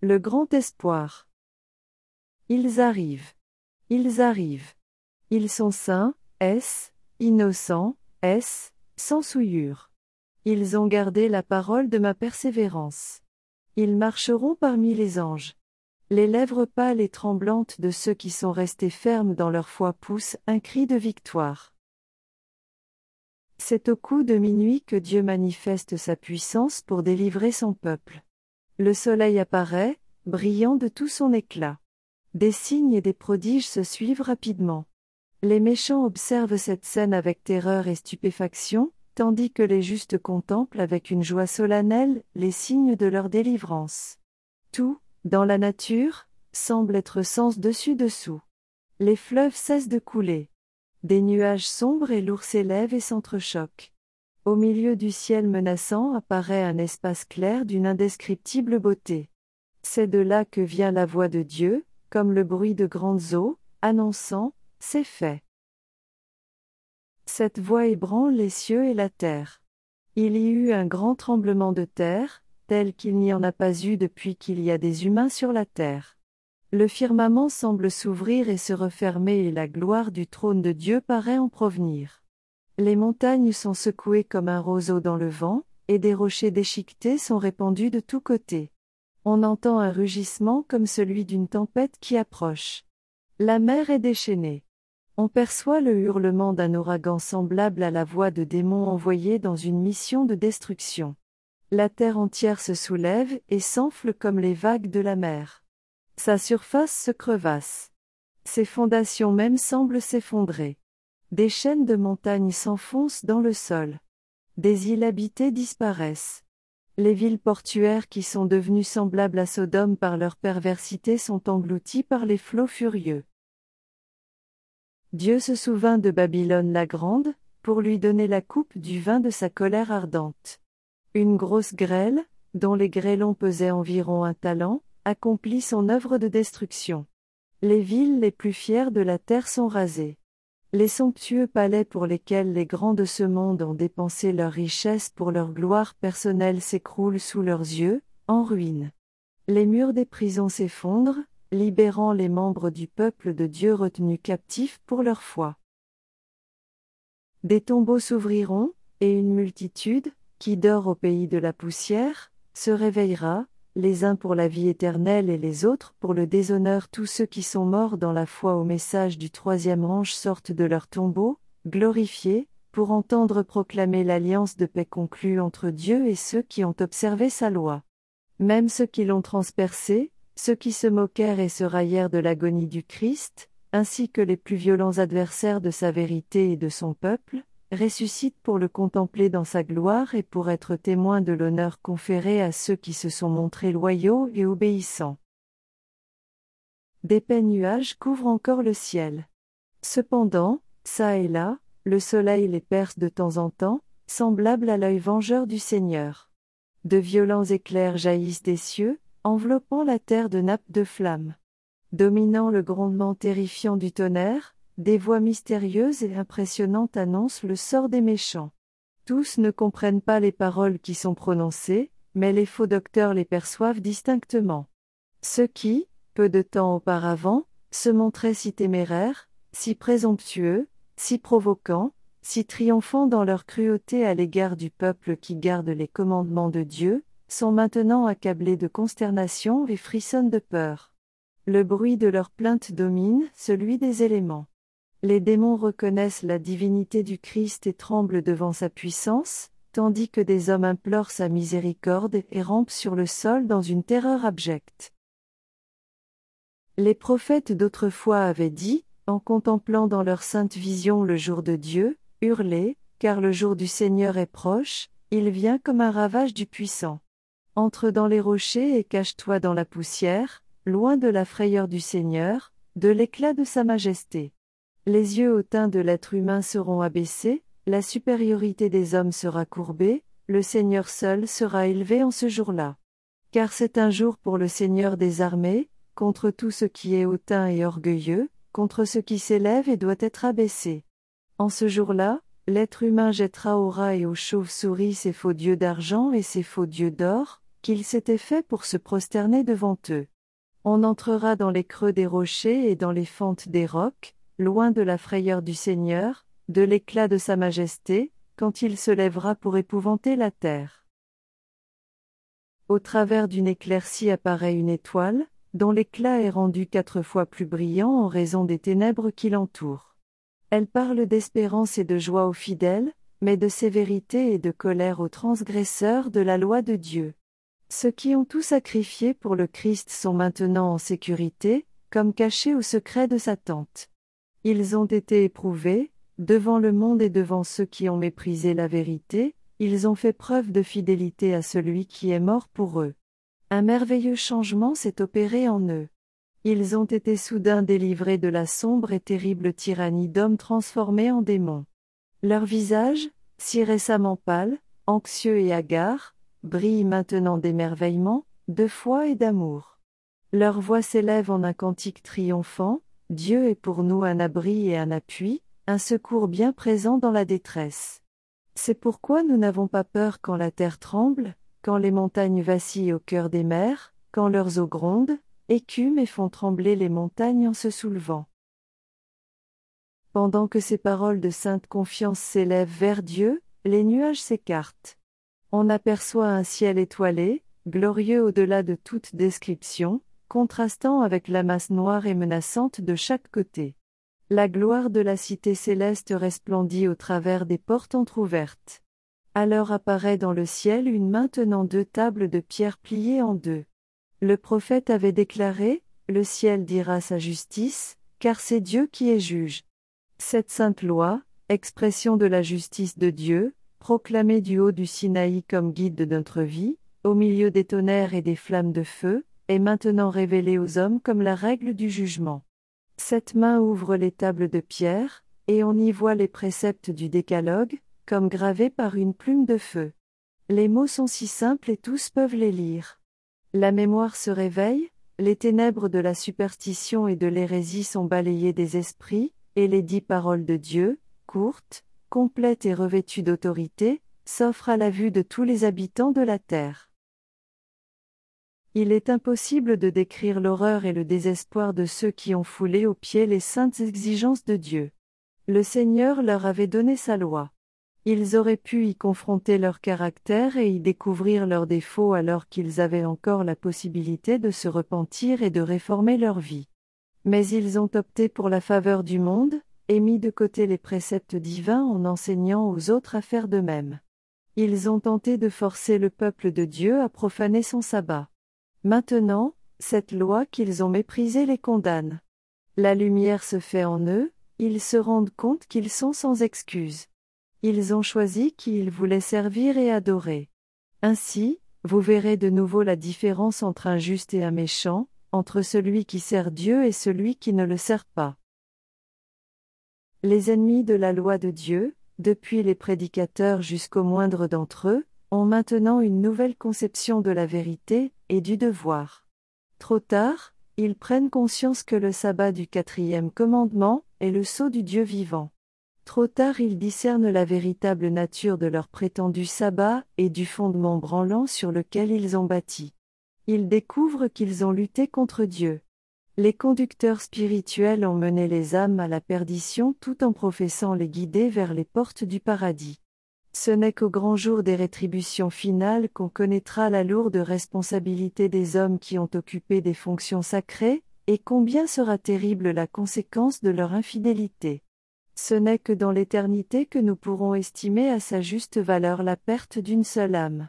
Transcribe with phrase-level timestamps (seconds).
[0.00, 1.26] Le grand espoir.
[2.48, 3.32] Ils arrivent.
[3.90, 4.74] Ils arrivent.
[5.30, 9.90] Ils sont saints, S, innocents, S, sans souillure.
[10.44, 13.22] Ils ont gardé la parole de ma persévérance.
[13.74, 15.56] Ils marcheront parmi les anges.
[16.10, 20.36] Les lèvres pâles et tremblantes de ceux qui sont restés fermes dans leur foi poussent
[20.46, 21.74] un cri de victoire.
[23.58, 28.22] C'est au coup de minuit que Dieu manifeste sa puissance pour délivrer son peuple.
[28.80, 31.80] Le soleil apparaît, brillant de tout son éclat.
[32.34, 34.84] Des signes et des prodiges se suivent rapidement.
[35.42, 41.10] Les méchants observent cette scène avec terreur et stupéfaction, tandis que les justes contemplent avec
[41.10, 44.18] une joie solennelle les signes de leur délivrance.
[44.70, 48.40] Tout, dans la nature, semble être sens dessus-dessous.
[49.00, 50.50] Les fleuves cessent de couler.
[51.02, 53.92] Des nuages sombres et lourds s'élèvent et s'entrechoquent.
[54.48, 59.28] Au milieu du ciel menaçant apparaît un espace clair d'une indescriptible beauté.
[59.82, 63.58] C'est de là que vient la voix de Dieu, comme le bruit de grandes eaux,
[63.82, 65.42] annonçant C'est fait.
[67.26, 69.60] Cette voix ébranle les cieux et la terre.
[70.16, 73.98] Il y eut un grand tremblement de terre, tel qu'il n'y en a pas eu
[73.98, 76.16] depuis qu'il y a des humains sur la terre.
[76.72, 81.36] Le firmament semble s'ouvrir et se refermer et la gloire du trône de Dieu paraît
[81.36, 82.22] en provenir.
[82.80, 87.36] Les montagnes sont secouées comme un roseau dans le vent, et des rochers déchiquetés sont
[87.36, 88.70] répandus de tous côtés.
[89.24, 92.84] On entend un rugissement comme celui d'une tempête qui approche.
[93.40, 94.62] La mer est déchaînée.
[95.16, 99.80] On perçoit le hurlement d'un ouragan semblable à la voix de démons envoyés dans une
[99.80, 101.16] mission de destruction.
[101.72, 105.64] La terre entière se soulève et s'enfle comme les vagues de la mer.
[106.16, 107.90] Sa surface se crevasse.
[108.44, 110.77] Ses fondations même semblent s'effondrer.
[111.30, 114.00] Des chaînes de montagnes s'enfoncent dans le sol.
[114.56, 116.42] Des îles habitées disparaissent.
[116.96, 122.24] Les villes portuaires qui sont devenues semblables à Sodome par leur perversité sont englouties par
[122.24, 123.24] les flots furieux.
[125.12, 129.30] Dieu se souvint de Babylone la grande, pour lui donner la coupe du vin de
[129.30, 130.60] sa colère ardente.
[131.12, 132.24] Une grosse grêle,
[132.54, 137.06] dont les grêlons pesaient environ un talent, accomplit son œuvre de destruction.
[137.60, 140.17] Les villes les plus fières de la terre sont rasées.
[140.74, 145.30] Les somptueux palais pour lesquels les grands de ce monde ont dépensé leurs richesses pour
[145.30, 148.92] leur gloire personnelle s'écroulent sous leurs yeux, en ruine.
[149.46, 155.02] Les murs des prisons s'effondrent, libérant les membres du peuple de Dieu retenus captifs pour
[155.02, 155.56] leur foi.
[157.44, 163.46] Des tombeaux s'ouvriront, et une multitude, qui dort au pays de la poussière, se réveillera,
[163.78, 166.88] les uns pour la vie éternelle et les autres pour le déshonneur.
[166.88, 170.64] Tous ceux qui sont morts dans la foi au message du troisième ange sortent de
[170.64, 176.64] leur tombeau, glorifiés, pour entendre proclamer l'alliance de paix conclue entre Dieu et ceux qui
[176.64, 177.84] ont observé sa loi.
[178.40, 182.82] Même ceux qui l'ont transpercé, ceux qui se moquèrent et se raillèrent de l'agonie du
[182.82, 188.36] Christ, ainsi que les plus violents adversaires de sa vérité et de son peuple, ressuscite
[188.42, 192.76] pour le contempler dans sa gloire et pour être témoin de l'honneur conféré à ceux
[192.76, 195.18] qui se sont montrés loyaux et obéissants.
[197.04, 199.28] D'épais nuages couvrent encore le ciel.
[199.82, 204.98] Cependant, ça et là, le soleil les perce de temps en temps, semblable à l'œil
[204.98, 206.30] vengeur du Seigneur.
[206.84, 211.34] De violents éclairs jaillissent des cieux, enveloppant la terre de nappes de flammes.
[211.92, 218.00] Dominant le grondement terrifiant du tonnerre, des voix mystérieuses et impressionnantes annoncent le sort des
[218.00, 218.52] méchants.
[219.04, 223.80] Tous ne comprennent pas les paroles qui sont prononcées, mais les faux docteurs les perçoivent
[223.80, 224.68] distinctement.
[225.20, 232.44] Ceux qui, peu de temps auparavant, se montraient si téméraires, si présomptueux, si provoquants, si
[232.44, 237.52] triomphants dans leur cruauté à l'égard du peuple qui garde les commandements de Dieu, sont
[237.52, 240.92] maintenant accablés de consternation et frissonnent de peur.
[241.46, 244.46] Le bruit de leurs plaintes domine celui des éléments.
[245.02, 250.50] Les démons reconnaissent la divinité du Christ et tremblent devant sa puissance, tandis que des
[250.50, 254.92] hommes implorent sa miséricorde et rampent sur le sol dans une terreur abjecte.
[256.76, 261.96] Les prophètes d'autrefois avaient dit, en contemplant dans leur sainte vision le jour de Dieu,
[262.20, 266.98] hurlez, car le jour du Seigneur est proche, il vient comme un ravage du puissant.
[267.54, 272.52] Entre dans les rochers et cache-toi dans la poussière, loin de la frayeur du Seigneur,
[272.74, 274.32] de l'éclat de sa majesté.
[274.88, 280.40] Les yeux hautains de l'être humain seront abaissés, la supériorité des hommes sera courbée, le
[280.40, 282.78] Seigneur seul sera élevé en ce jour-là.
[283.30, 287.48] Car c'est un jour pour le Seigneur des armées, contre tout ce qui est hautain
[287.48, 290.86] et orgueilleux, contre ce qui s'élève et doit être abaissé.
[291.36, 296.12] En ce jour-là, l'être humain jettera aux rats et aux chauves-souris ses faux dieux d'argent
[296.12, 300.06] et ses faux dieux d'or, qu'il s'était fait pour se prosterner devant eux.
[300.64, 304.82] On entrera dans les creux des rochers et dans les fentes des rocs, loin de
[304.82, 310.14] la frayeur du Seigneur, de l'éclat de sa majesté, quand il se lèvera pour épouvanter
[310.14, 310.86] la terre.
[312.68, 317.90] Au travers d'une éclaircie apparaît une étoile, dont l'éclat est rendu quatre fois plus brillant
[317.90, 319.96] en raison des ténèbres qui l'entourent.
[320.50, 325.08] Elle parle d'espérance et de joie aux fidèles, mais de sévérité et de colère aux
[325.08, 327.14] transgresseurs de la loi de Dieu.
[327.70, 332.62] Ceux qui ont tout sacrifié pour le Christ sont maintenant en sécurité, comme cachés au
[332.62, 333.90] secret de sa tente.
[334.50, 339.34] Ils ont été éprouvés, devant le monde et devant ceux qui ont méprisé la vérité,
[339.58, 342.94] ils ont fait preuve de fidélité à celui qui est mort pour eux.
[343.50, 345.88] Un merveilleux changement s'est opéré en eux.
[346.44, 351.66] Ils ont été soudain délivrés de la sombre et terrible tyrannie d'hommes transformés en démons.
[352.22, 354.56] Leurs visages, si récemment pâles,
[354.86, 359.78] anxieux et hagards, brillent maintenant d'émerveillement, de foi et d'amour.
[360.32, 364.90] Leur voix s'élève en un cantique triomphant, Dieu est pour nous un abri et un
[364.90, 368.02] appui, un secours bien présent dans la détresse.
[368.54, 372.98] C'est pourquoi nous n'avons pas peur quand la terre tremble, quand les montagnes vacillent au
[372.98, 375.18] cœur des mers, quand leurs eaux grondent,
[375.48, 378.26] écument et font trembler les montagnes en se soulevant.
[380.12, 384.98] Pendant que ces paroles de sainte confiance s'élèvent vers Dieu, les nuages s'écartent.
[385.50, 392.06] On aperçoit un ciel étoilé, glorieux au-delà de toute description, contrastant avec la masse noire
[392.06, 393.74] et menaçante de chaque côté.
[394.30, 398.82] La gloire de la cité céleste resplendit au travers des portes entr'ouvertes.
[399.34, 403.64] Alors apparaît dans le ciel une main tenant deux tables de pierre pliées en deux.
[404.20, 409.62] Le prophète avait déclaré, Le ciel dira sa justice, car c'est Dieu qui est juge.
[410.18, 415.72] Cette sainte loi, expression de la justice de Dieu, proclamée du haut du Sinaï comme
[415.72, 420.10] guide de notre vie, au milieu des tonnerres et des flammes de feu, est maintenant
[420.10, 422.44] révélée aux hommes comme la règle du jugement.
[422.96, 427.80] Cette main ouvre les tables de pierre, et on y voit les préceptes du décalogue,
[428.06, 429.92] comme gravés par une plume de feu.
[430.48, 433.00] Les mots sont si simples et tous peuvent les lire.
[433.54, 438.76] La mémoire se réveille, les ténèbres de la superstition et de l'hérésie sont balayées des
[438.76, 444.90] esprits, et les dix paroles de Dieu, courtes, complètes et revêtues d'autorité, s'offrent à la
[444.90, 446.87] vue de tous les habitants de la terre.
[448.80, 452.94] Il est impossible de décrire l'horreur et le désespoir de ceux qui ont foulé aux
[452.94, 454.92] pieds les saintes exigences de Dieu.
[455.48, 457.50] Le Seigneur leur avait donné sa loi.
[458.04, 463.04] Ils auraient pu y confronter leur caractère et y découvrir leurs défauts alors qu'ils avaient
[463.04, 466.68] encore la possibilité de se repentir et de réformer leur vie.
[467.24, 469.56] Mais ils ont opté pour la faveur du monde,
[469.88, 473.98] et mis de côté les préceptes divins en enseignant aux autres à faire de même.
[474.54, 478.28] Ils ont tenté de forcer le peuple de Dieu à profaner son sabbat.
[478.84, 482.20] Maintenant, cette loi qu'ils ont méprisée les condamne.
[482.76, 487.06] La lumière se fait en eux, ils se rendent compte qu'ils sont sans excuse.
[487.62, 490.48] Ils ont choisi qui ils voulaient servir et adorer.
[491.02, 496.04] Ainsi, vous verrez de nouveau la différence entre un juste et un méchant, entre celui
[496.04, 498.36] qui sert Dieu et celui qui ne le sert pas.
[500.22, 505.44] Les ennemis de la loi de Dieu, depuis les prédicateurs jusqu'au moindre d'entre eux, ont
[505.44, 509.26] maintenant une nouvelle conception de la vérité et du devoir.
[509.78, 514.82] Trop tard, ils prennent conscience que le sabbat du quatrième commandement est le sceau du
[514.82, 515.50] Dieu vivant.
[516.04, 521.46] Trop tard ils discernent la véritable nature de leur prétendu sabbat et du fondement branlant
[521.46, 522.94] sur lequel ils ont bâti.
[523.46, 525.80] Ils découvrent qu'ils ont lutté contre Dieu.
[526.36, 531.48] Les conducteurs spirituels ont mené les âmes à la perdition tout en professant les guider
[531.48, 533.00] vers les portes du paradis.
[533.60, 539.00] Ce n'est qu'au grand jour des rétributions finales qu'on connaîtra la lourde responsabilité des hommes
[539.00, 544.84] qui ont occupé des fonctions sacrées, et combien sera terrible la conséquence de leur infidélité.
[545.34, 549.80] Ce n'est que dans l'éternité que nous pourrons estimer à sa juste valeur la perte
[549.80, 550.68] d'une seule âme.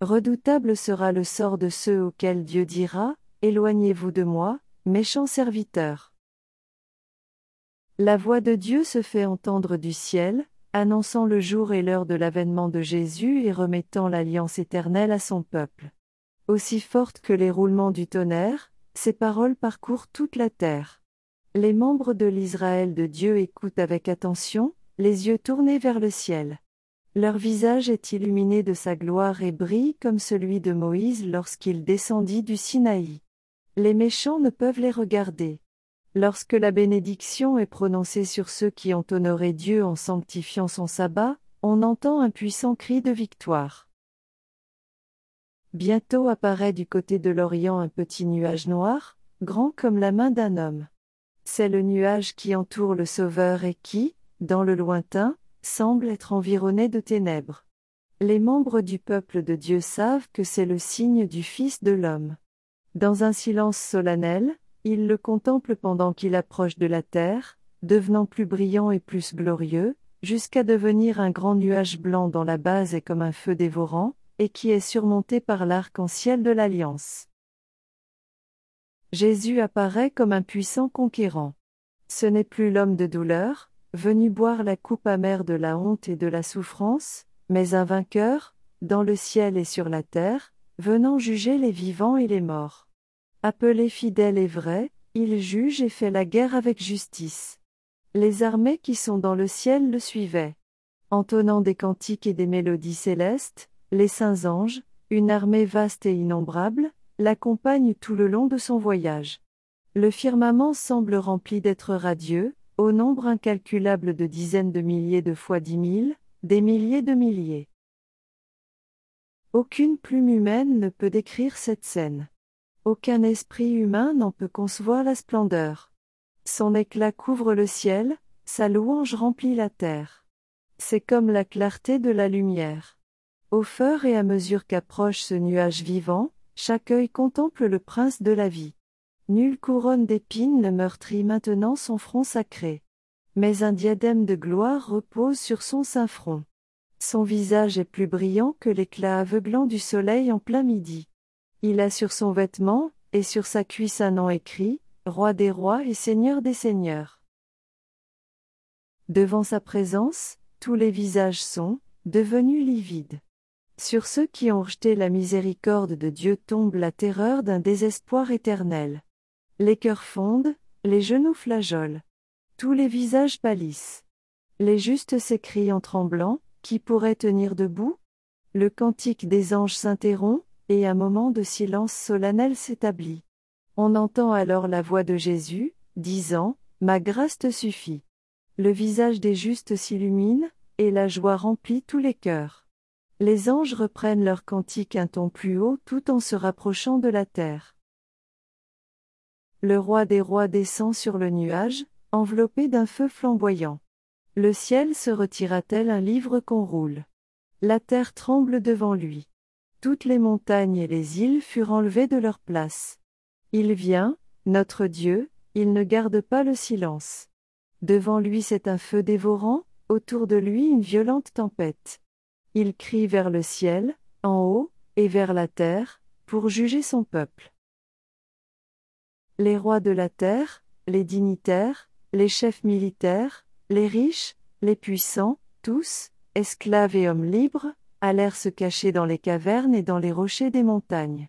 [0.00, 6.14] Redoutable sera le sort de ceux auxquels Dieu dira, Éloignez-vous de moi, méchants serviteurs.
[7.98, 12.14] La voix de Dieu se fait entendre du ciel, annonçant le jour et l'heure de
[12.14, 15.90] l'avènement de Jésus et remettant l'alliance éternelle à son peuple.
[16.48, 21.00] Aussi forte que les roulements du tonnerre, ces paroles parcourent toute la terre.
[21.54, 26.58] Les membres de l'Israël de Dieu écoutent avec attention, les yeux tournés vers le ciel.
[27.14, 32.42] Leur visage est illuminé de sa gloire et brille comme celui de Moïse lorsqu'il descendit
[32.42, 33.20] du Sinaï.
[33.76, 35.61] Les méchants ne peuvent les regarder.
[36.14, 41.38] Lorsque la bénédiction est prononcée sur ceux qui ont honoré Dieu en sanctifiant son sabbat,
[41.62, 43.88] on entend un puissant cri de victoire.
[45.72, 50.58] Bientôt apparaît du côté de l'Orient un petit nuage noir, grand comme la main d'un
[50.58, 50.86] homme.
[51.44, 56.90] C'est le nuage qui entoure le Sauveur et qui, dans le lointain, semble être environné
[56.90, 57.64] de ténèbres.
[58.20, 62.36] Les membres du peuple de Dieu savent que c'est le signe du Fils de l'homme.
[62.94, 68.46] Dans un silence solennel, ils le contemplent pendant qu'il approche de la terre, devenant plus
[68.46, 73.22] brillant et plus glorieux, jusqu'à devenir un grand nuage blanc dans la base et comme
[73.22, 77.28] un feu dévorant, et qui est surmonté par l'arc-en-ciel de l'Alliance.
[79.12, 81.54] Jésus apparaît comme un puissant conquérant.
[82.08, 86.16] Ce n'est plus l'homme de douleur, venu boire la coupe amère de la honte et
[86.16, 91.58] de la souffrance, mais un vainqueur, dans le ciel et sur la terre, venant juger
[91.58, 92.88] les vivants et les morts.
[93.44, 97.58] Appelé fidèle et vrai, il juge et fait la guerre avec justice.
[98.14, 100.54] Les armées qui sont dans le ciel le suivaient.
[101.10, 106.92] Entonnant des cantiques et des mélodies célestes, les saints anges, une armée vaste et innombrable,
[107.18, 109.40] l'accompagnent tout le long de son voyage.
[109.94, 115.58] Le firmament semble rempli d'êtres radieux, au nombre incalculable de dizaines de milliers de fois
[115.58, 117.68] dix mille, des milliers de milliers.
[119.52, 122.28] Aucune plume humaine ne peut décrire cette scène.
[122.84, 125.92] Aucun esprit humain n'en peut concevoir la splendeur.
[126.44, 130.24] Son éclat couvre le ciel, sa louange remplit la terre.
[130.78, 132.98] C'est comme la clarté de la lumière.
[133.52, 138.32] Au fur et à mesure qu'approche ce nuage vivant, chaque œil contemple le prince de
[138.32, 138.74] la vie.
[139.28, 142.82] Nulle couronne d'épines ne meurtrit maintenant son front sacré.
[143.36, 146.42] Mais un diadème de gloire repose sur son saint front.
[146.98, 151.06] Son visage est plus brillant que l'éclat aveuglant du soleil en plein midi.
[151.64, 155.84] Il a sur son vêtement, et sur sa cuisse un nom écrit, Roi des rois
[155.84, 157.22] et Seigneur des seigneurs.
[159.08, 163.20] Devant sa présence, tous les visages sont, devenus livides.
[163.78, 169.02] Sur ceux qui ont rejeté la miséricorde de Dieu tombe la terreur d'un désespoir éternel.
[169.60, 172.02] Les cœurs fondent, les genoux flageolent.
[172.56, 174.04] Tous les visages pâlissent.
[174.58, 177.98] Les justes s'écrient en tremblant, qui pourrait tenir debout?
[178.52, 183.22] Le cantique des anges s'interrompt, et un moment de silence solennel s'établit.
[183.76, 188.02] On entend alors la voix de Jésus, disant, Ma grâce te suffit.
[188.56, 192.66] Le visage des justes s'illumine, et la joie remplit tous les cœurs.
[193.20, 197.26] Les anges reprennent leur cantique un ton plus haut tout en se rapprochant de la
[197.26, 197.76] terre.
[199.60, 203.78] Le roi des rois descend sur le nuage, enveloppé d'un feu flamboyant.
[204.34, 207.04] Le ciel se retira tel un livre qu'on roule?
[207.60, 209.28] La terre tremble devant lui.
[209.82, 213.00] Toutes les montagnes et les îles furent enlevées de leur place.
[213.50, 217.28] Il vient, notre Dieu, il ne garde pas le silence.
[217.82, 222.00] Devant lui c'est un feu dévorant, autour de lui une violente tempête.
[222.54, 227.52] Il crie vers le ciel, en haut, et vers la terre, pour juger son peuple.
[229.40, 236.10] Les rois de la terre, les dignitaires, les chefs militaires, les riches, les puissants, tous,
[236.36, 240.64] esclaves et hommes libres, allèrent se cacher dans les cavernes et dans les rochers des
[240.64, 241.28] montagnes.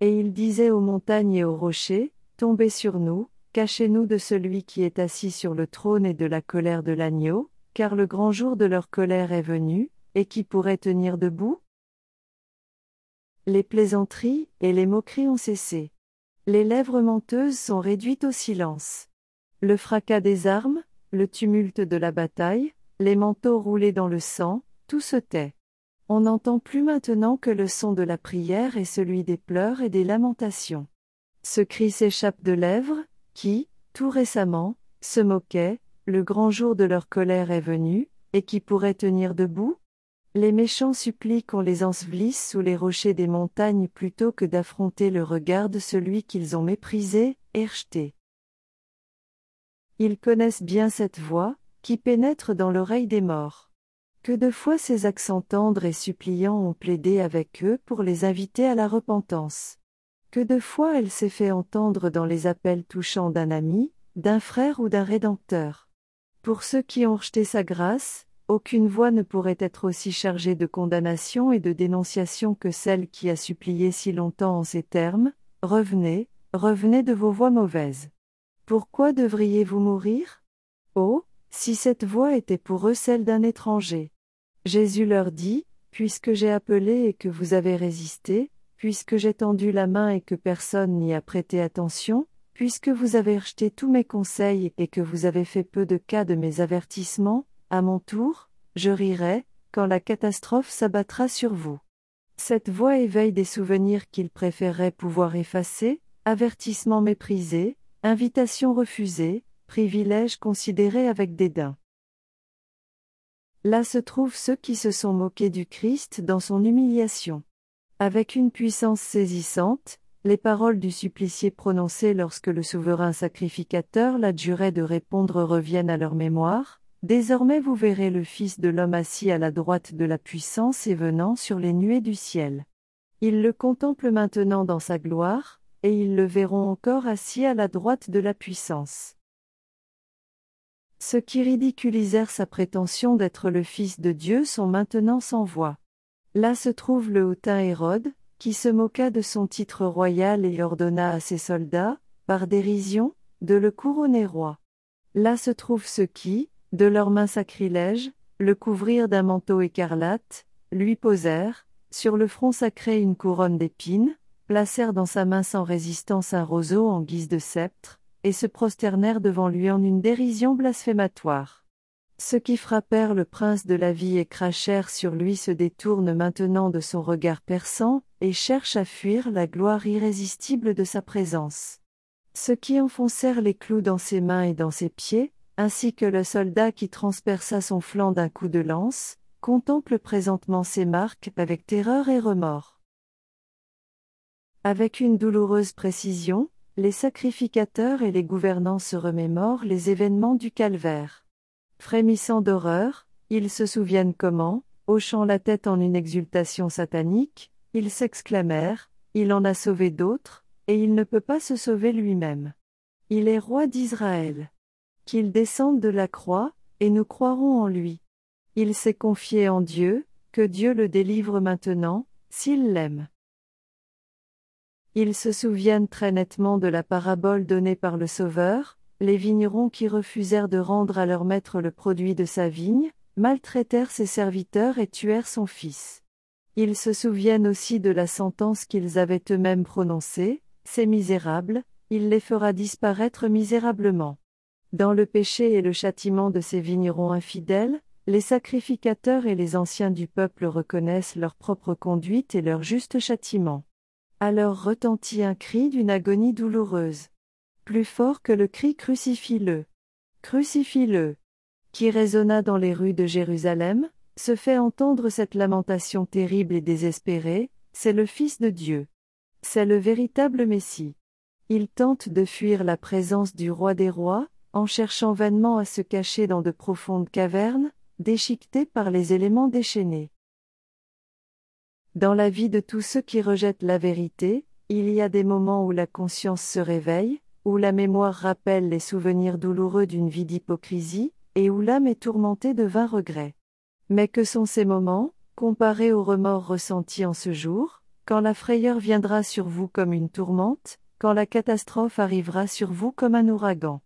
[0.00, 4.82] Et il disait aux montagnes et aux rochers, Tombez sur nous, cachez-nous de celui qui
[4.82, 8.56] est assis sur le trône et de la colère de l'agneau, car le grand jour
[8.56, 11.60] de leur colère est venu, et qui pourrait tenir debout?
[13.46, 15.92] Les plaisanteries et les moqueries ont cessé.
[16.46, 19.08] Les lèvres menteuses sont réduites au silence.
[19.60, 20.82] Le fracas des armes,
[21.12, 25.54] le tumulte de la bataille, les manteaux roulés dans le sang, tout se tait.
[26.10, 29.90] On n'entend plus maintenant que le son de la prière et celui des pleurs et
[29.90, 30.86] des lamentations.
[31.42, 37.10] Ce cri s'échappe de lèvres, qui, tout récemment, se moquaient, le grand jour de leur
[37.10, 39.76] colère est venu, et qui pourrait tenir debout?
[40.34, 45.22] Les méchants supplient qu'on les ensevelisse sous les rochers des montagnes plutôt que d'affronter le
[45.22, 47.66] regard de celui qu'ils ont méprisé et.
[49.98, 53.67] Ils connaissent bien cette voix, qui pénètre dans l'oreille des morts.
[54.28, 58.66] Que de fois ces accents tendres et suppliants ont plaidé avec eux pour les inviter
[58.66, 59.78] à la repentance.
[60.30, 64.80] Que de fois elle s'est fait entendre dans les appels touchants d'un ami, d'un frère
[64.80, 65.88] ou d'un rédempteur.
[66.42, 70.66] Pour ceux qui ont rejeté sa grâce, aucune voix ne pourrait être aussi chargée de
[70.66, 75.32] condamnation et de dénonciation que celle qui a supplié si longtemps en ces termes,
[75.62, 78.10] Revenez, revenez de vos voix mauvaises.
[78.66, 80.42] Pourquoi devriez-vous mourir?
[80.96, 84.12] Oh, si cette voix était pour eux celle d'un étranger.
[84.68, 89.86] Jésus leur dit, Puisque j'ai appelé et que vous avez résisté, puisque j'ai tendu la
[89.86, 94.72] main et que personne n'y a prêté attention, puisque vous avez rejeté tous mes conseils
[94.76, 98.90] et que vous avez fait peu de cas de mes avertissements, à mon tour, je
[98.90, 101.80] rirai, quand la catastrophe s'abattra sur vous.
[102.36, 111.08] Cette voix éveille des souvenirs qu'il préférerait pouvoir effacer, avertissements méprisés, invitations refusées, privilèges considérés
[111.08, 111.76] avec dédain.
[113.68, 117.42] Là se trouvent ceux qui se sont moqués du Christ dans son humiliation.
[117.98, 124.80] Avec une puissance saisissante, les paroles du supplicié prononcées lorsque le souverain sacrificateur l'adjurait de
[124.80, 126.80] répondre reviennent à leur mémoire.
[127.02, 130.94] Désormais vous verrez le Fils de l'homme assis à la droite de la puissance et
[130.94, 132.64] venant sur les nuées du ciel.
[133.20, 137.68] Ils le contemplent maintenant dans sa gloire, et ils le verront encore assis à la
[137.68, 139.17] droite de la puissance.
[141.00, 145.78] Ceux qui ridiculisèrent sa prétention d'être le Fils de Dieu sont maintenant sans voix.
[146.34, 151.10] Là se trouve le hautain Hérode, qui se moqua de son titre royal et ordonna
[151.10, 154.58] à ses soldats, par dérision, de le couronner roi.
[155.14, 160.96] Là se trouvent ceux qui, de leurs mains sacrilèges, le couvrirent d'un manteau écarlate, lui
[160.96, 166.44] posèrent, sur le front sacré une couronne d'épines, placèrent dans sa main sans résistance un
[166.44, 171.64] roseau en guise de sceptre, et se prosternèrent devant lui en une dérision blasphématoire.
[172.18, 176.68] Ceux qui frappèrent le prince de la vie et crachèrent sur lui se détournent maintenant
[176.68, 181.78] de son regard perçant, et cherchent à fuir la gloire irrésistible de sa présence.
[182.34, 186.24] Ceux qui enfoncèrent les clous dans ses mains et dans ses pieds, ainsi que le
[186.24, 192.08] soldat qui transperça son flanc d'un coup de lance, contemplent présentement ces marques avec terreur
[192.08, 192.80] et remords.
[194.64, 201.26] Avec une douloureuse précision, les sacrificateurs et les gouvernants se remémorent les événements du calvaire.
[201.80, 208.92] Frémissant d'horreur, ils se souviennent comment, hochant la tête en une exultation satanique, ils s'exclamèrent,
[209.14, 212.52] Il en a sauvé d'autres, et il ne peut pas se sauver lui-même.
[213.10, 214.52] Il est roi d'Israël.
[215.04, 218.02] Qu'il descende de la croix, et nous croirons en lui.
[218.54, 223.08] Il s'est confié en Dieu, que Dieu le délivre maintenant, s'il l'aime.
[224.94, 229.86] Ils se souviennent très nettement de la parabole donnée par le Sauveur, les vignerons qui
[229.86, 234.86] refusèrent de rendre à leur maître le produit de sa vigne, maltraitèrent ses serviteurs et
[234.86, 236.02] tuèrent son fils.
[236.56, 242.20] Ils se souviennent aussi de la sentence qu'ils avaient eux-mêmes prononcée, ces misérables, il les
[242.20, 244.18] fera disparaître misérablement.
[244.72, 249.90] Dans le péché et le châtiment de ces vignerons infidèles, les sacrificateurs et les anciens
[249.90, 253.64] du peuple reconnaissent leur propre conduite et leur juste châtiment.
[254.20, 257.08] Alors retentit un cri d'une agonie douloureuse
[257.68, 259.66] plus fort que le cri Crucifie-le.
[260.22, 261.16] Crucifie-le.
[261.70, 267.50] Qui résonna dans les rues de Jérusalem, se fait entendre cette lamentation terrible et désespérée,
[267.74, 268.86] c'est le Fils de Dieu.
[269.42, 270.94] C'est le véritable Messie.
[271.50, 275.82] Il tente de fuir la présence du roi des rois, en cherchant vainement à se
[275.82, 280.10] cacher dans de profondes cavernes, déchiquetées par les éléments déchaînés.
[281.98, 285.66] Dans la vie de tous ceux qui rejettent la vérité, il y a des moments
[285.66, 291.12] où la conscience se réveille, où la mémoire rappelle les souvenirs douloureux d'une vie d'hypocrisie,
[291.34, 293.34] et où l'âme est tourmentée de vains regrets.
[293.88, 298.78] Mais que sont ces moments, comparés aux remords ressentis en ce jour, quand la frayeur
[298.78, 303.80] viendra sur vous comme une tourmente, quand la catastrophe arrivera sur vous comme un ouragan?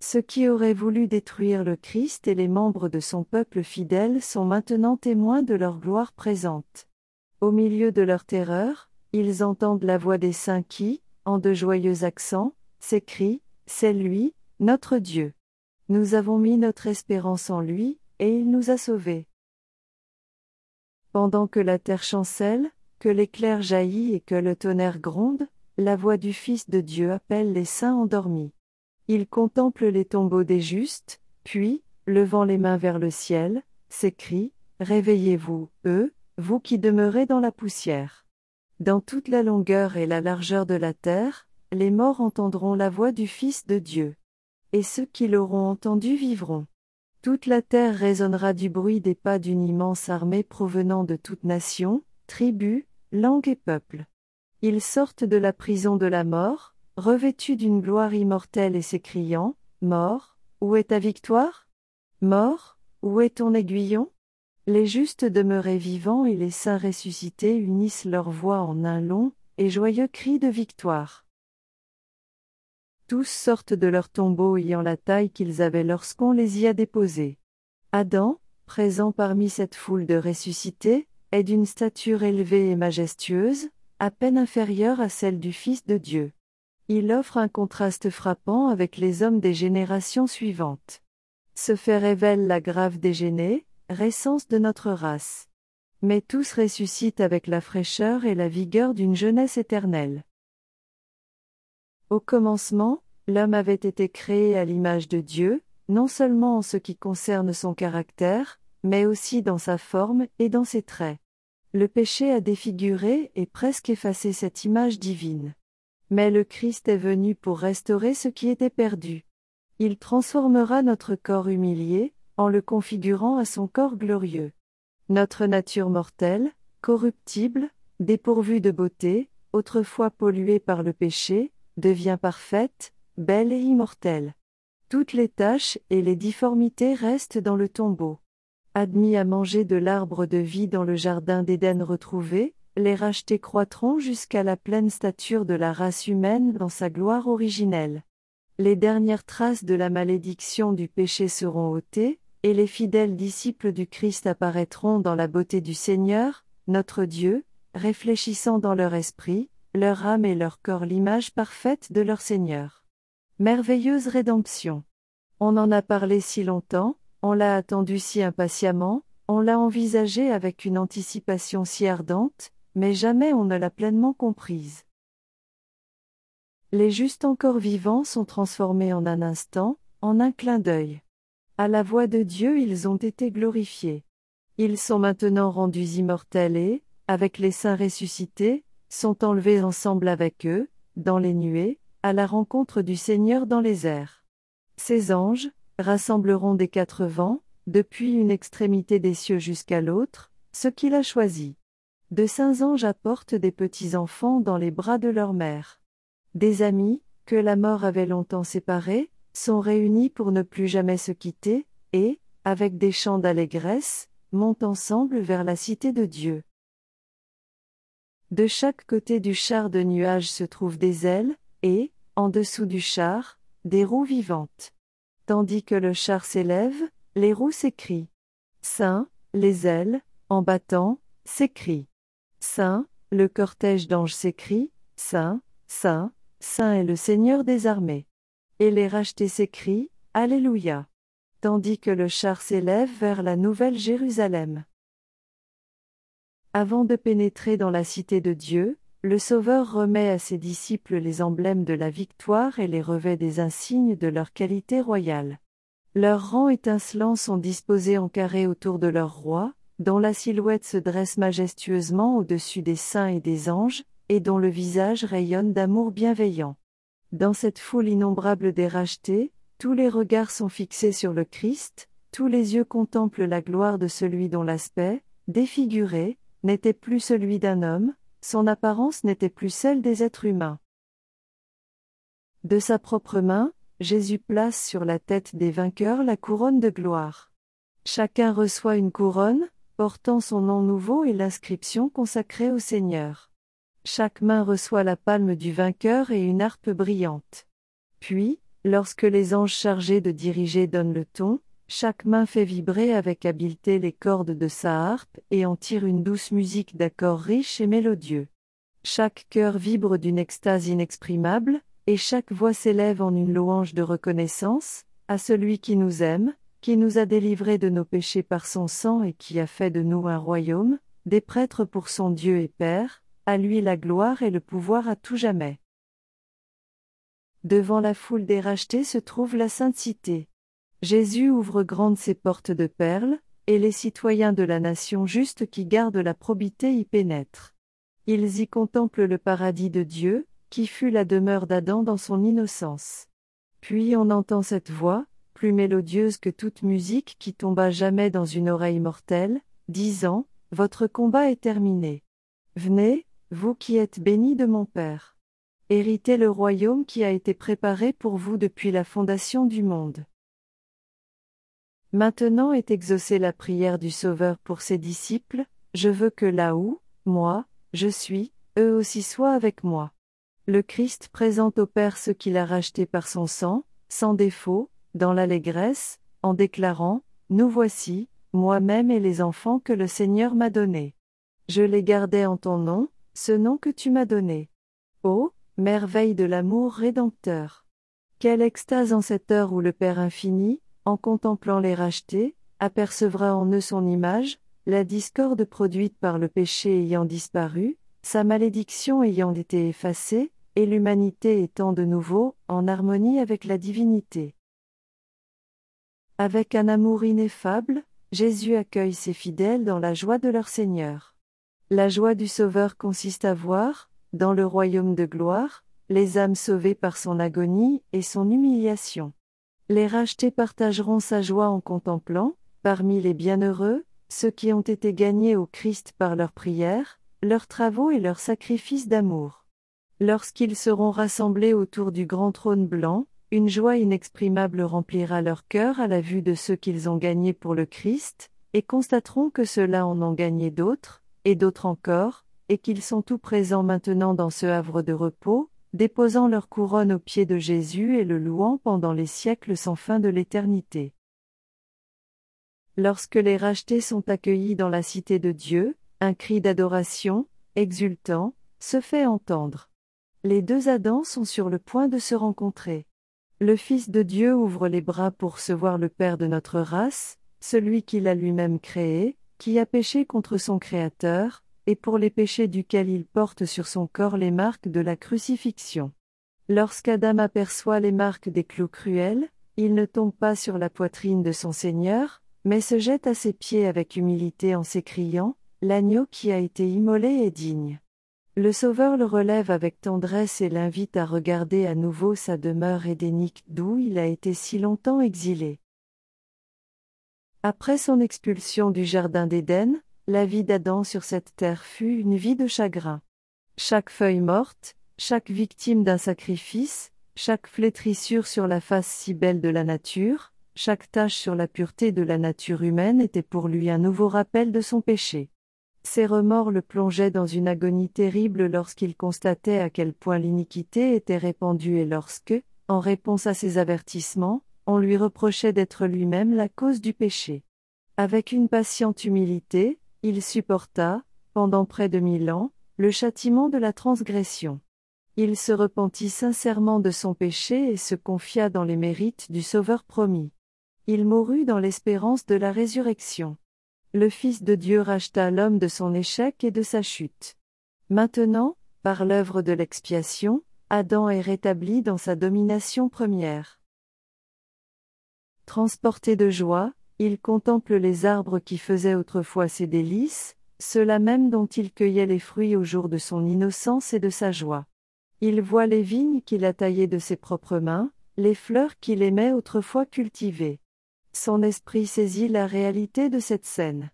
[0.00, 4.44] Ceux qui auraient voulu détruire le Christ et les membres de son peuple fidèle sont
[4.44, 6.88] maintenant témoins de leur gloire présente.
[7.42, 12.04] Au milieu de leur terreur, ils entendent la voix des saints qui, en de joyeux
[12.04, 15.34] accents, s'écrie, C'est lui, notre Dieu.
[15.88, 19.26] Nous avons mis notre espérance en lui, et il nous a sauvés.
[21.10, 26.18] Pendant que la terre chancelle, que l'éclair jaillit et que le tonnerre gronde, la voix
[26.18, 28.52] du Fils de Dieu appelle les saints endormis.
[29.08, 35.70] Il contemple les tombeaux des justes, puis, levant les mains vers le ciel, s'écrie, Réveillez-vous,
[35.86, 38.26] eux, vous qui demeurez dans la poussière.
[38.80, 43.12] Dans toute la longueur et la largeur de la terre, les morts entendront la voix
[43.12, 44.16] du Fils de Dieu.
[44.72, 46.66] Et ceux qui l'auront entendu vivront.
[47.22, 52.02] Toute la terre résonnera du bruit des pas d'une immense armée provenant de toute nation,
[52.26, 54.06] tribu, langue et peuple.
[54.62, 60.36] Ils sortent de la prison de la mort, revêtus d'une gloire immortelle et s'écriant, Mort,
[60.60, 61.68] où est ta victoire?
[62.20, 64.10] Mort, où est ton aiguillon?
[64.68, 69.68] Les justes demeurés vivants et les saints ressuscités unissent leur voix en un long et
[69.68, 71.26] joyeux cri de victoire.
[73.08, 77.38] Tous sortent de leur tombeau ayant la taille qu'ils avaient lorsqu'on les y a déposés.
[77.90, 84.38] Adam, présent parmi cette foule de ressuscités, est d'une stature élevée et majestueuse, à peine
[84.38, 86.30] inférieure à celle du Fils de Dieu.
[86.86, 91.02] Il offre un contraste frappant avec les hommes des générations suivantes.
[91.56, 95.48] Ce fait révèle la grave dégénée, récence de notre race.
[96.02, 100.24] mais tous ressuscitent avec la fraîcheur et la vigueur d'une jeunesse éternelle.
[102.10, 106.96] Au commencement, l'homme avait été créé à l'image de Dieu, non seulement en ce qui
[106.96, 111.18] concerne son caractère, mais aussi dans sa forme et dans ses traits.
[111.72, 115.54] Le péché a défiguré et presque effacé cette image divine.
[116.10, 119.24] Mais le Christ est venu pour restaurer ce qui était perdu.
[119.78, 124.52] Il transformera notre corps humilié, en le configurant à son corps glorieux.
[125.08, 133.52] Notre nature mortelle, corruptible, dépourvue de beauté, autrefois polluée par le péché, devient parfaite, belle
[133.52, 134.34] et immortelle.
[134.88, 138.18] Toutes les taches et les difformités restent dans le tombeau.
[138.74, 143.98] Admis à manger de l'arbre de vie dans le jardin d'Éden retrouvé, les rachetés croîtront
[143.98, 148.02] jusqu'à la pleine stature de la race humaine dans sa gloire originelle.
[148.58, 153.86] Les dernières traces de la malédiction du péché seront ôtées, et les fidèles disciples du
[153.86, 160.24] Christ apparaîtront dans la beauté du Seigneur, notre Dieu, réfléchissant dans leur esprit, leur âme
[160.24, 162.84] et leur corps l'image parfaite de leur Seigneur.
[163.38, 164.84] Merveilleuse rédemption.
[165.40, 170.64] On en a parlé si longtemps, on l'a attendu si impatiemment, on l'a envisagé avec
[170.64, 174.84] une anticipation si ardente, mais jamais on ne l'a pleinement comprise.
[176.72, 181.02] Les justes encore vivants sont transformés en un instant, en un clin d'œil.
[181.58, 184.04] À la voix de Dieu ils ont été glorifiés.
[184.56, 190.68] Ils sont maintenant rendus immortels et, avec les saints ressuscités, sont enlevés ensemble avec eux,
[190.96, 194.24] dans les nuées, à la rencontre du Seigneur dans les airs.
[194.76, 200.94] Ces anges, rassembleront des quatre vents, depuis une extrémité des cieux jusqu'à l'autre, ce qu'il
[200.94, 201.56] a choisi.
[202.10, 205.80] De saints anges apportent des petits enfants dans les bras de leur mère.
[206.34, 211.12] Des amis, que la mort avait longtemps séparés, sont réunis pour ne plus jamais se
[211.12, 216.42] quitter, et, avec des chants d'allégresse, montent ensemble vers la cité de Dieu.
[218.30, 222.80] De chaque côté du char de nuages se trouvent des ailes, et, en dessous du
[222.80, 224.72] char, des roues vivantes.
[225.26, 226.82] Tandis que le char s'élève,
[227.14, 228.08] les roues s'écrient.
[228.62, 231.88] Saint, les ailes, en battant, s'écrient.
[232.40, 238.06] Saint, le cortège d'anges s'écrie, Saint, Saint, Saint est le Seigneur des armées.
[238.62, 240.86] Et les rachetés s'écrient, Alléluia.
[241.40, 244.64] Tandis que le char s'élève vers la nouvelle Jérusalem.
[246.52, 251.22] Avant de pénétrer dans la cité de Dieu, le Sauveur remet à ses disciples les
[251.22, 255.40] emblèmes de la victoire et les revêt des insignes de leur qualité royale.
[255.96, 260.76] Leurs rangs étincelants sont disposés en carré autour de leur roi, dont la silhouette se
[260.76, 266.54] dresse majestueusement au-dessus des saints et des anges, et dont le visage rayonne d'amour bienveillant.
[267.12, 272.26] Dans cette foule innombrable des rachetés, tous les regards sont fixés sur le Christ, tous
[272.26, 277.94] les yeux contemplent la gloire de celui dont l'aspect, défiguré, n'était plus celui d'un homme,
[278.22, 280.58] son apparence n'était plus celle des êtres humains.
[282.44, 287.30] De sa propre main, Jésus place sur la tête des vainqueurs la couronne de gloire.
[287.84, 293.31] Chacun reçoit une couronne, portant son nom nouveau et l'inscription consacrée au Seigneur.
[293.84, 297.46] Chaque main reçoit la palme du vainqueur et une harpe brillante.
[297.98, 303.26] Puis, lorsque les anges chargés de diriger donnent le ton, chaque main fait vibrer avec
[303.26, 307.66] habileté les cordes de sa harpe et en tire une douce musique d'accords riches et
[307.66, 308.28] mélodieux.
[308.84, 314.84] Chaque cœur vibre d'une extase inexprimable, et chaque voix s'élève en une louange de reconnaissance,
[315.08, 319.02] à celui qui nous aime, qui nous a délivrés de nos péchés par son sang
[319.02, 323.01] et qui a fait de nous un royaume, des prêtres pour son Dieu et Père,
[323.26, 325.60] à lui la gloire et le pouvoir à tout jamais.
[327.44, 330.28] Devant la foule des rachetés se trouve la sainte cité.
[330.80, 335.66] Jésus ouvre grandes ses portes de perles, et les citoyens de la nation juste qui
[335.66, 337.54] gardent la probité y pénètrent.
[338.06, 343.08] Ils y contemplent le paradis de Dieu, qui fut la demeure d'Adam dans son innocence.
[343.60, 348.50] Puis on entend cette voix, plus mélodieuse que toute musique qui tomba jamais dans une
[348.50, 352.02] oreille mortelle, disant, Votre combat est terminé.
[352.54, 355.16] Venez, vous qui êtes bénis de mon Père.
[355.70, 360.04] Héritez le royaume qui a été préparé pour vous depuis la fondation du monde.
[361.94, 366.80] Maintenant est exaucée la prière du Sauveur pour ses disciples, je veux que là où,
[367.06, 369.92] moi, je suis, eux aussi soient avec moi.
[370.46, 375.14] Le Christ présente au Père ce qu'il a racheté par son sang, sans défaut, dans
[375.14, 380.94] l'allégresse, en déclarant, Nous voici, moi-même et les enfants que le Seigneur m'a donnés.
[381.48, 384.48] Je les gardais en ton nom, ce nom que tu m'as donné.
[385.02, 387.66] Ô, merveille de l'amour rédempteur.
[388.18, 393.50] Quelle extase en cette heure où le Père infini, en contemplant les rachetés, apercevra en
[393.52, 399.68] eux son image, la discorde produite par le péché ayant disparu, sa malédiction ayant été
[399.68, 404.34] effacée, et l'humanité étant de nouveau en harmonie avec la divinité.
[406.18, 411.11] Avec un amour ineffable, Jésus accueille ses fidèles dans la joie de leur Seigneur.
[411.74, 416.74] La joie du Sauveur consiste à voir, dans le royaume de gloire, les âmes sauvées
[416.74, 419.14] par son agonie et son humiliation.
[419.70, 425.34] Les rachetés partageront sa joie en contemplant, parmi les bienheureux, ceux qui ont été gagnés
[425.34, 429.46] au Christ par leurs prières, leurs travaux et leurs sacrifices d'amour.
[429.98, 435.86] Lorsqu'ils seront rassemblés autour du grand trône blanc, une joie inexprimable remplira leur cœur à
[435.86, 440.02] la vue de ceux qu'ils ont gagnés pour le Christ, et constateront que ceux-là en
[440.02, 444.82] ont gagné d'autres, et d'autres encore, et qu'ils sont tout présents maintenant dans ce havre
[444.82, 449.56] de repos, déposant leur couronne aux pieds de Jésus et le louant pendant les siècles
[449.56, 450.92] sans fin de l'éternité.
[452.76, 458.80] Lorsque les rachetés sont accueillis dans la cité de Dieu, un cri d'adoration, exultant, se
[458.80, 459.70] fait entendre.
[460.24, 462.86] Les deux Adams sont sur le point de se rencontrer.
[463.40, 467.82] Le Fils de Dieu ouvre les bras pour recevoir le Père de notre race, celui
[467.82, 472.88] qu'il a lui-même créé, qui a péché contre son Créateur, et pour les péchés duquel
[472.88, 475.90] il porte sur son corps les marques de la crucifixion.
[476.48, 481.32] Lorsqu'Adam aperçoit les marques des clous cruels, il ne tombe pas sur la poitrine de
[481.32, 486.38] son Seigneur, mais se jette à ses pieds avec humilité en s'écriant, L'agneau qui a
[486.38, 487.80] été immolé est digne.
[488.36, 493.42] Le Sauveur le relève avec tendresse et l'invite à regarder à nouveau sa demeure édénique
[493.48, 495.58] d'où il a été si longtemps exilé.
[497.44, 502.36] Après son expulsion du Jardin d'Éden, la vie d'Adam sur cette terre fut une vie
[502.36, 503.02] de chagrin.
[503.58, 509.48] Chaque feuille morte, chaque victime d'un sacrifice, chaque flétrissure sur la face si belle de
[509.48, 513.78] la nature, chaque tache sur la pureté de la nature humaine était pour lui un
[513.78, 515.28] nouveau rappel de son péché.
[515.82, 521.16] Ses remords le plongeaient dans une agonie terrible lorsqu'il constatait à quel point l'iniquité était
[521.16, 526.80] répandue et lorsque, en réponse à ses avertissements, on lui reprochait d'être lui-même la cause
[526.80, 527.42] du péché.
[527.96, 531.02] Avec une patiente humilité, il supporta,
[531.34, 534.60] pendant près de mille ans, le châtiment de la transgression.
[535.16, 539.84] Il se repentit sincèrement de son péché et se confia dans les mérites du Sauveur
[539.84, 540.30] promis.
[540.86, 543.36] Il mourut dans l'espérance de la résurrection
[543.94, 547.36] le Fils de Dieu racheta l'homme de son échec et de sa chute.
[547.90, 553.60] Maintenant, par l'œuvre de l'expiation, Adam est rétabli dans sa domination première.
[555.52, 561.44] Transporté de joie, il contemple les arbres qui faisaient autrefois ses délices, ceux-là même dont
[561.44, 564.64] il cueillait les fruits au jour de son innocence et de sa joie.
[565.20, 569.34] Il voit les vignes qu'il a taillées de ses propres mains, les fleurs qu'il aimait
[569.34, 570.58] autrefois cultiver.
[571.12, 573.90] Son esprit saisit la réalité de cette scène.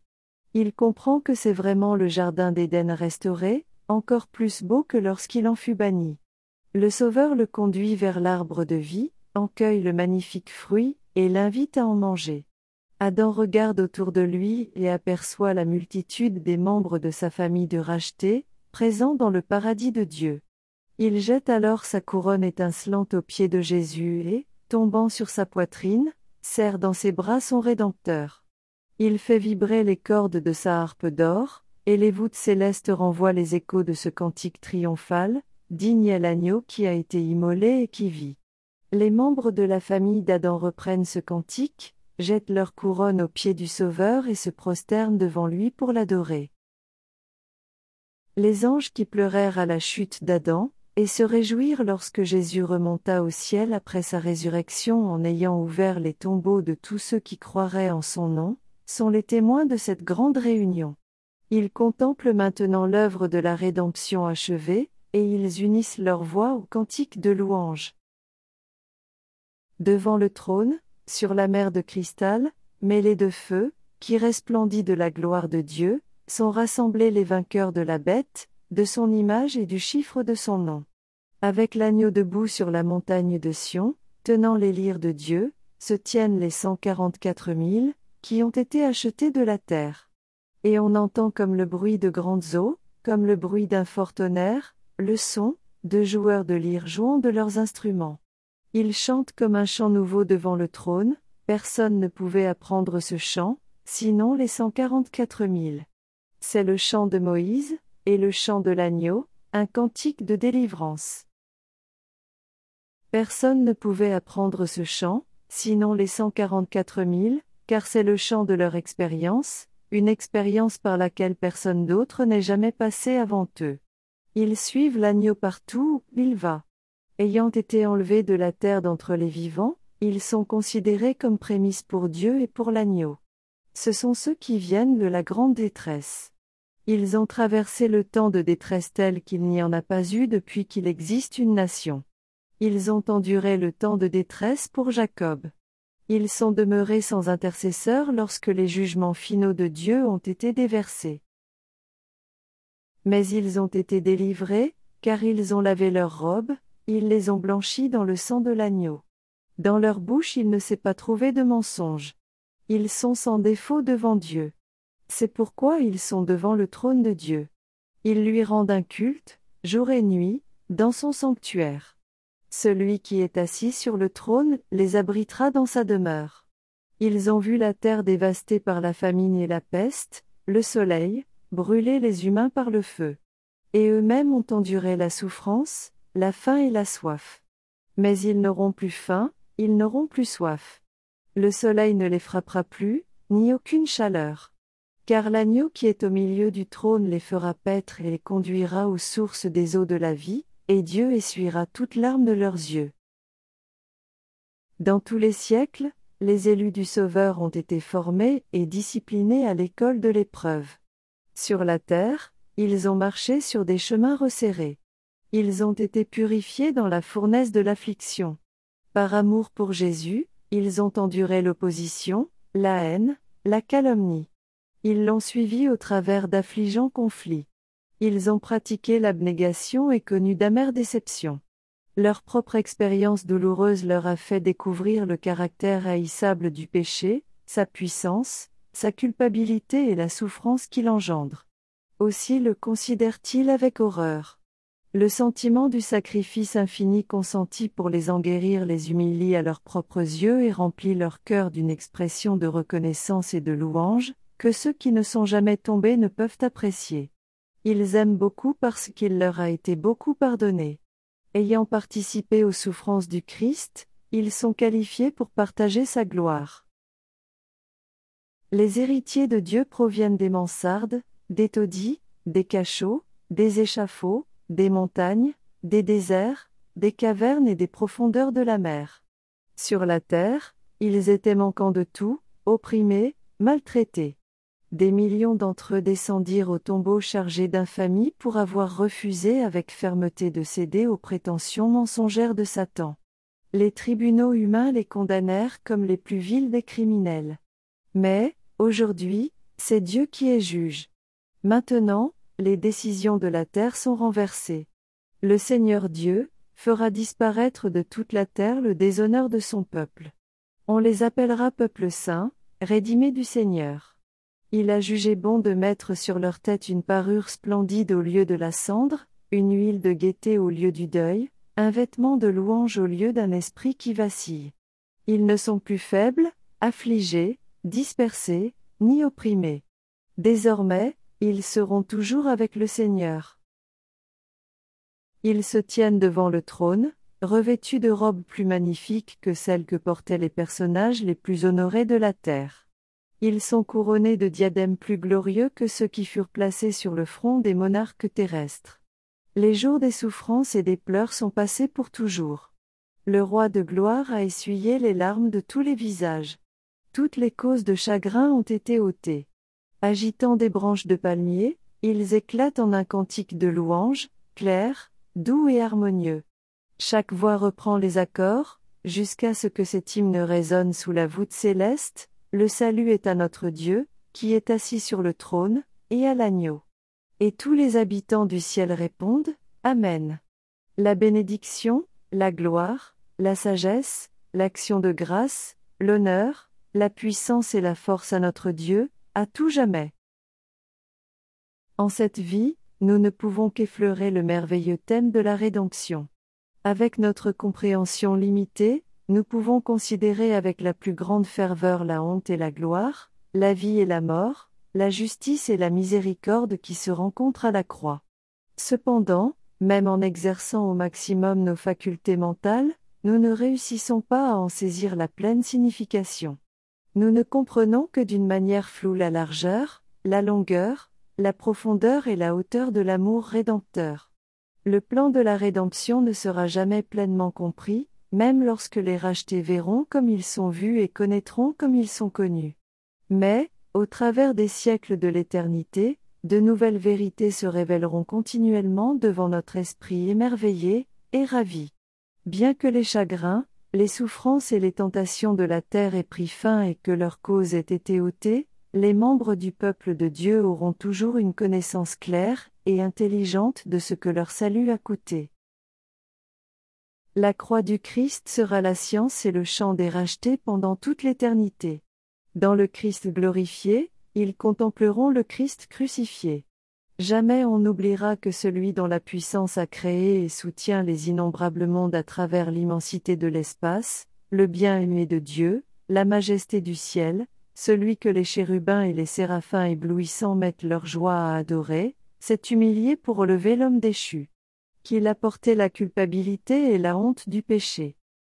[0.54, 5.56] Il comprend que c'est vraiment le jardin d'Éden restauré, encore plus beau que lorsqu'il en
[5.56, 6.18] fut banni.
[6.72, 11.76] Le Sauveur le conduit vers l'arbre de vie, en cueille le magnifique fruit, et l'invite
[11.78, 12.46] à en manger.
[13.00, 17.78] Adam regarde autour de lui et aperçoit la multitude des membres de sa famille de
[17.78, 20.42] rachetés, présents dans le paradis de Dieu.
[20.98, 26.12] Il jette alors sa couronne étincelante aux pieds de Jésus et, tombant sur sa poitrine,
[26.40, 28.44] serre dans ses bras son Rédempteur.
[29.00, 33.56] Il fait vibrer les cordes de sa harpe d'or, et les voûtes célestes renvoient les
[33.56, 38.36] échos de ce cantique triomphal, digne est l'agneau qui a été immolé et qui vit.
[38.90, 43.66] Les membres de la famille d'Adam reprennent ce cantique, jettent leur couronne aux pieds du
[43.66, 46.50] Sauveur et se prosternent devant lui pour l'adorer.
[48.38, 53.28] Les anges qui pleurèrent à la chute d'Adam, et se réjouir lorsque Jésus remonta au
[53.28, 58.00] ciel après sa résurrection en ayant ouvert les tombeaux de tous ceux qui croiraient en
[58.00, 60.96] son nom, sont les témoins de cette grande réunion.
[61.50, 67.20] Ils contemplent maintenant l'œuvre de la rédemption achevée, et ils unissent leur voix au cantique
[67.20, 67.97] de louange.
[69.80, 72.50] Devant le trône, sur la mer de cristal,
[72.82, 77.80] mêlée de feu, qui resplendit de la gloire de Dieu, sont rassemblés les vainqueurs de
[77.80, 80.84] la bête, de son image et du chiffre de son nom.
[81.42, 86.40] Avec l'agneau debout sur la montagne de Sion, tenant les lyres de Dieu, se tiennent
[86.40, 90.10] les cent quarante-quatre mille, qui ont été achetés de la terre.
[90.64, 94.74] Et on entend comme le bruit de grandes eaux, comme le bruit d'un fort tonnerre,
[94.98, 98.18] le son, de joueurs de lyre jouant de leurs instruments.
[98.74, 103.58] Ils chantent comme un chant nouveau devant le trône, personne ne pouvait apprendre ce chant,
[103.84, 105.86] sinon les cent quarante-quatre mille.
[106.40, 111.24] C'est le chant de Moïse, et le chant de l'agneau, un cantique de délivrance.
[113.10, 118.44] Personne ne pouvait apprendre ce chant, sinon les cent quarante-quatre mille, car c'est le chant
[118.44, 123.78] de leur expérience, une expérience par laquelle personne d'autre n'est jamais passé avant eux.
[124.34, 126.64] Ils suivent l'agneau partout où il va.
[127.20, 132.08] Ayant été enlevés de la terre d'entre les vivants, ils sont considérés comme prémices pour
[132.08, 133.18] Dieu et pour l'agneau.
[133.74, 136.32] Ce sont ceux qui viennent de la grande détresse.
[136.86, 140.64] Ils ont traversé le temps de détresse tel qu'il n'y en a pas eu depuis
[140.64, 142.04] qu'il existe une nation.
[142.60, 145.50] Ils ont enduré le temps de détresse pour Jacob.
[146.08, 151.20] Ils sont demeurés sans intercesseur lorsque les jugements finaux de Dieu ont été déversés.
[153.04, 156.52] Mais ils ont été délivrés, car ils ont lavé leurs robes,
[156.88, 159.02] ils les ont blanchis dans le sang de l'agneau.
[159.58, 162.14] Dans leur bouche il ne s'est pas trouvé de mensonge.
[162.68, 164.52] Ils sont sans défaut devant Dieu.
[165.06, 167.48] C'est pourquoi ils sont devant le trône de Dieu.
[168.04, 171.98] Ils lui rendent un culte, jour et nuit, dans son sanctuaire.
[172.48, 176.46] Celui qui est assis sur le trône les abritera dans sa demeure.
[177.00, 182.00] Ils ont vu la terre dévastée par la famine et la peste, le soleil, brûler
[182.00, 183.18] les humains par le feu.
[183.74, 187.44] Et eux-mêmes ont enduré la souffrance, la faim et la soif.
[187.96, 190.82] Mais ils n'auront plus faim, ils n'auront plus soif.
[191.36, 194.52] Le soleil ne les frappera plus, ni aucune chaleur.
[195.06, 198.98] Car l'agneau qui est au milieu du trône les fera paître et les conduira aux
[198.98, 202.90] sources des eaux de la vie, et Dieu essuiera toute larmes de leurs yeux.
[204.80, 210.00] Dans tous les siècles, les élus du Sauveur ont été formés et disciplinés à l'école
[210.00, 210.68] de l'épreuve.
[211.36, 214.80] Sur la terre, ils ont marché sur des chemins resserrés.
[215.32, 218.38] Ils ont été purifiés dans la fournaise de l'affliction.
[218.94, 224.30] Par amour pour Jésus, ils ont enduré l'opposition, la haine, la calomnie.
[224.84, 227.46] Ils l'ont suivi au travers d'affligeants conflits.
[228.00, 231.40] Ils ont pratiqué l'abnégation et connu d'amères déceptions.
[231.94, 238.48] Leur propre expérience douloureuse leur a fait découvrir le caractère haïssable du péché, sa puissance,
[238.72, 241.44] sa culpabilité et la souffrance qu'il engendre.
[241.98, 244.37] Aussi le considèrent-ils avec horreur.
[244.98, 250.00] Le sentiment du sacrifice infini consenti pour les en guérir les humilie à leurs propres
[250.00, 254.90] yeux et remplit leur cœur d'une expression de reconnaissance et de louange, que ceux qui
[254.90, 257.12] ne sont jamais tombés ne peuvent apprécier.
[257.62, 260.80] Ils aiment beaucoup parce qu'il leur a été beaucoup pardonné.
[261.32, 266.66] Ayant participé aux souffrances du Christ, ils sont qualifiés pour partager sa gloire.
[268.50, 275.32] Les héritiers de Dieu proviennent des mansardes, des taudis, des cachots, des échafauds, des montagnes,
[275.62, 279.02] des déserts, des cavernes et des profondeurs de la mer.
[279.56, 284.16] Sur la terre, ils étaient manquants de tout, opprimés, maltraités.
[284.70, 290.42] Des millions d'entre eux descendirent au tombeau chargés d'infamie pour avoir refusé avec fermeté de
[290.42, 292.96] céder aux prétentions mensongères de Satan.
[293.52, 297.38] Les tribunaux humains les condamnèrent comme les plus vils des criminels.
[297.94, 300.88] Mais, Aujourd'hui, c'est Dieu qui est juge.
[301.44, 304.68] Maintenant, les décisions de la terre sont renversées.
[305.22, 310.12] Le Seigneur Dieu fera disparaître de toute la terre le déshonneur de son peuple.
[310.68, 313.96] On les appellera peuple saint, rédimé du Seigneur.
[314.52, 318.36] Il a jugé bon de mettre sur leur tête une parure splendide au lieu de
[318.36, 322.86] la cendre, une huile de gaieté au lieu du deuil, un vêtement de louange au
[322.86, 324.52] lieu d'un esprit qui vacille.
[325.08, 329.64] Ils ne sont plus faibles, affligés, dispersés, ni opprimés.
[330.18, 333.38] Désormais, ils seront toujours avec le Seigneur.
[335.24, 340.18] Ils se tiennent devant le trône, revêtus de robes plus magnifiques que celles que portaient
[340.18, 342.68] les personnages les plus honorés de la terre.
[343.20, 347.40] Ils sont couronnés de diadèmes plus glorieux que ceux qui furent placés sur le front
[347.40, 348.80] des monarques terrestres.
[349.34, 352.52] Les jours des souffrances et des pleurs sont passés pour toujours.
[353.06, 356.38] Le roi de gloire a essuyé les larmes de tous les visages.
[356.92, 359.27] Toutes les causes de chagrin ont été ôtées.
[359.80, 365.60] Agitant des branches de palmier, ils éclatent en un cantique de louange, clair, doux et
[365.60, 366.24] harmonieux.
[366.80, 372.10] Chaque voix reprend les accords, jusqu'à ce que cet hymne résonne sous la voûte céleste,
[372.32, 376.62] le salut est à notre Dieu, qui est assis sur le trône, et à l'agneau.
[377.20, 380.18] Et tous les habitants du ciel répondent, Amen.
[380.76, 388.12] La bénédiction, la gloire, la sagesse, l'action de grâce, l'honneur, la puissance et la force
[388.12, 389.92] à notre Dieu, à tout jamais.
[391.76, 396.06] En cette vie, nous ne pouvons qu'effleurer le merveilleux thème de la rédemption.
[396.62, 402.36] Avec notre compréhension limitée, nous pouvons considérer avec la plus grande ferveur la honte et
[402.36, 407.44] la gloire, la vie et la mort, la justice et la miséricorde qui se rencontrent
[407.44, 408.04] à la croix.
[408.56, 414.48] Cependant, même en exerçant au maximum nos facultés mentales, nous ne réussissons pas à en
[414.48, 416.38] saisir la pleine signification.
[416.94, 422.34] Nous ne comprenons que d'une manière floue la largeur, la longueur, la profondeur et la
[422.34, 424.10] hauteur de l'amour rédempteur.
[424.64, 429.86] Le plan de la rédemption ne sera jamais pleinement compris, même lorsque les rachetés verront
[429.88, 432.56] comme ils sont vus et connaîtront comme ils sont connus.
[433.10, 439.56] Mais, au travers des siècles de l'éternité, de nouvelles vérités se révéleront continuellement devant notre
[439.56, 441.72] esprit émerveillé et ravi.
[442.26, 446.62] Bien que les chagrins, les souffrances et les tentations de la terre aient pris fin
[446.62, 451.18] et que leur cause ait été ôtée, les membres du peuple de Dieu auront toujours
[451.18, 455.30] une connaissance claire et intelligente de ce que leur salut a coûté.
[457.14, 461.82] La croix du Christ sera la science et le chant des rachetés pendant toute l'éternité.
[462.34, 466.44] Dans le Christ glorifié, ils contempleront le Christ crucifié.
[466.98, 471.94] Jamais on n'oubliera que celui dont la puissance a créé et soutient les innombrables mondes
[471.94, 478.08] à travers l'immensité de l'espace, le bien-aimé de Dieu, la majesté du ciel, celui que
[478.08, 483.54] les chérubins et les séraphins éblouissants mettent leur joie à adorer, s'est humilié pour relever
[483.54, 484.28] l'homme déchu.
[484.82, 487.94] Qu'il a porté la culpabilité et la honte du péché.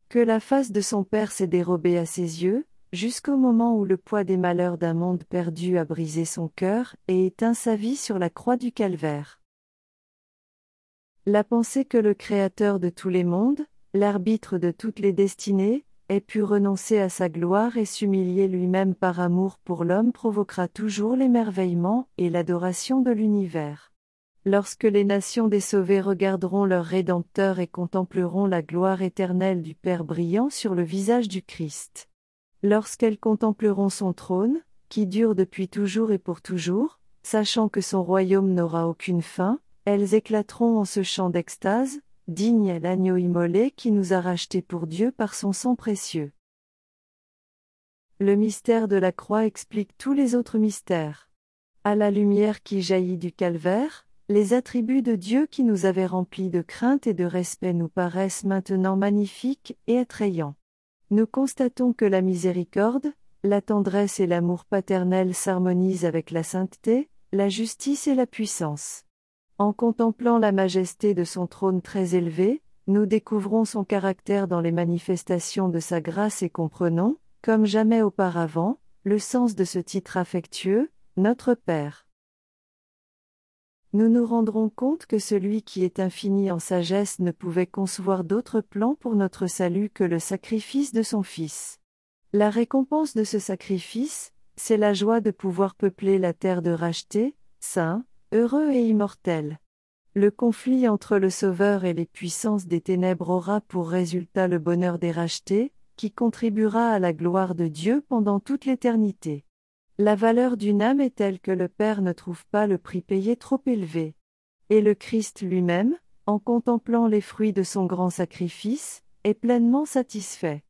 [0.09, 3.97] Que la face de son Père s'est dérobée à ses yeux, jusqu'au moment où le
[3.97, 8.19] poids des malheurs d'un monde perdu a brisé son cœur et éteint sa vie sur
[8.19, 9.41] la croix du calvaire.
[11.27, 16.21] La pensée que le Créateur de tous les mondes, l'arbitre de toutes les destinées, ait
[16.21, 22.09] pu renoncer à sa gloire et s'humilier lui-même par amour pour l'homme provoquera toujours l'émerveillement
[22.17, 23.93] et l'adoration de l'univers.
[24.47, 30.05] Lorsque les nations des sauvés regarderont leur Rédempteur et contempleront la gloire éternelle du Père
[30.05, 32.09] brillant sur le visage du Christ.
[32.63, 38.53] Lorsqu'elles contempleront son trône, qui dure depuis toujours et pour toujours, sachant que son royaume
[38.53, 44.13] n'aura aucune fin, elles éclateront en ce chant d'extase, digne est l'agneau immolé qui nous
[44.13, 46.33] a rachetés pour Dieu par son sang précieux.
[48.19, 51.31] Le mystère de la croix explique tous les autres mystères.
[51.85, 56.51] À la lumière qui jaillit du calvaire, les attributs de Dieu qui nous avaient remplis
[56.51, 60.57] de crainte et de respect nous paraissent maintenant magnifiques et attrayants.
[61.11, 67.49] Nous constatons que la miséricorde, la tendresse et l'amour paternel s'harmonisent avec la sainteté, la
[67.49, 69.05] justice et la puissance.
[69.57, 74.73] En contemplant la majesté de son trône très élevé, nous découvrons son caractère dans les
[74.73, 80.91] manifestations de sa grâce et comprenons, comme jamais auparavant, le sens de ce titre affectueux,
[81.17, 82.08] Notre Père.
[83.95, 88.61] Nous nous rendrons compte que celui qui est infini en sagesse ne pouvait concevoir d'autre
[88.61, 91.81] plan pour notre salut que le sacrifice de son Fils.
[92.35, 97.35] La récompense de ce sacrifice, c'est la joie de pouvoir peupler la terre de racheté,
[97.61, 99.59] saint, heureux et immortel.
[100.13, 104.99] Le conflit entre le Sauveur et les puissances des ténèbres aura pour résultat le bonheur
[104.99, 109.47] des rachetés, qui contribuera à la gloire de Dieu pendant toute l'éternité.
[110.01, 113.35] La valeur d'une âme est telle que le Père ne trouve pas le prix payé
[113.35, 114.15] trop élevé.
[114.71, 115.97] Et le Christ lui-même,
[116.27, 120.63] en contemplant les fruits de son grand sacrifice, est pleinement satisfait.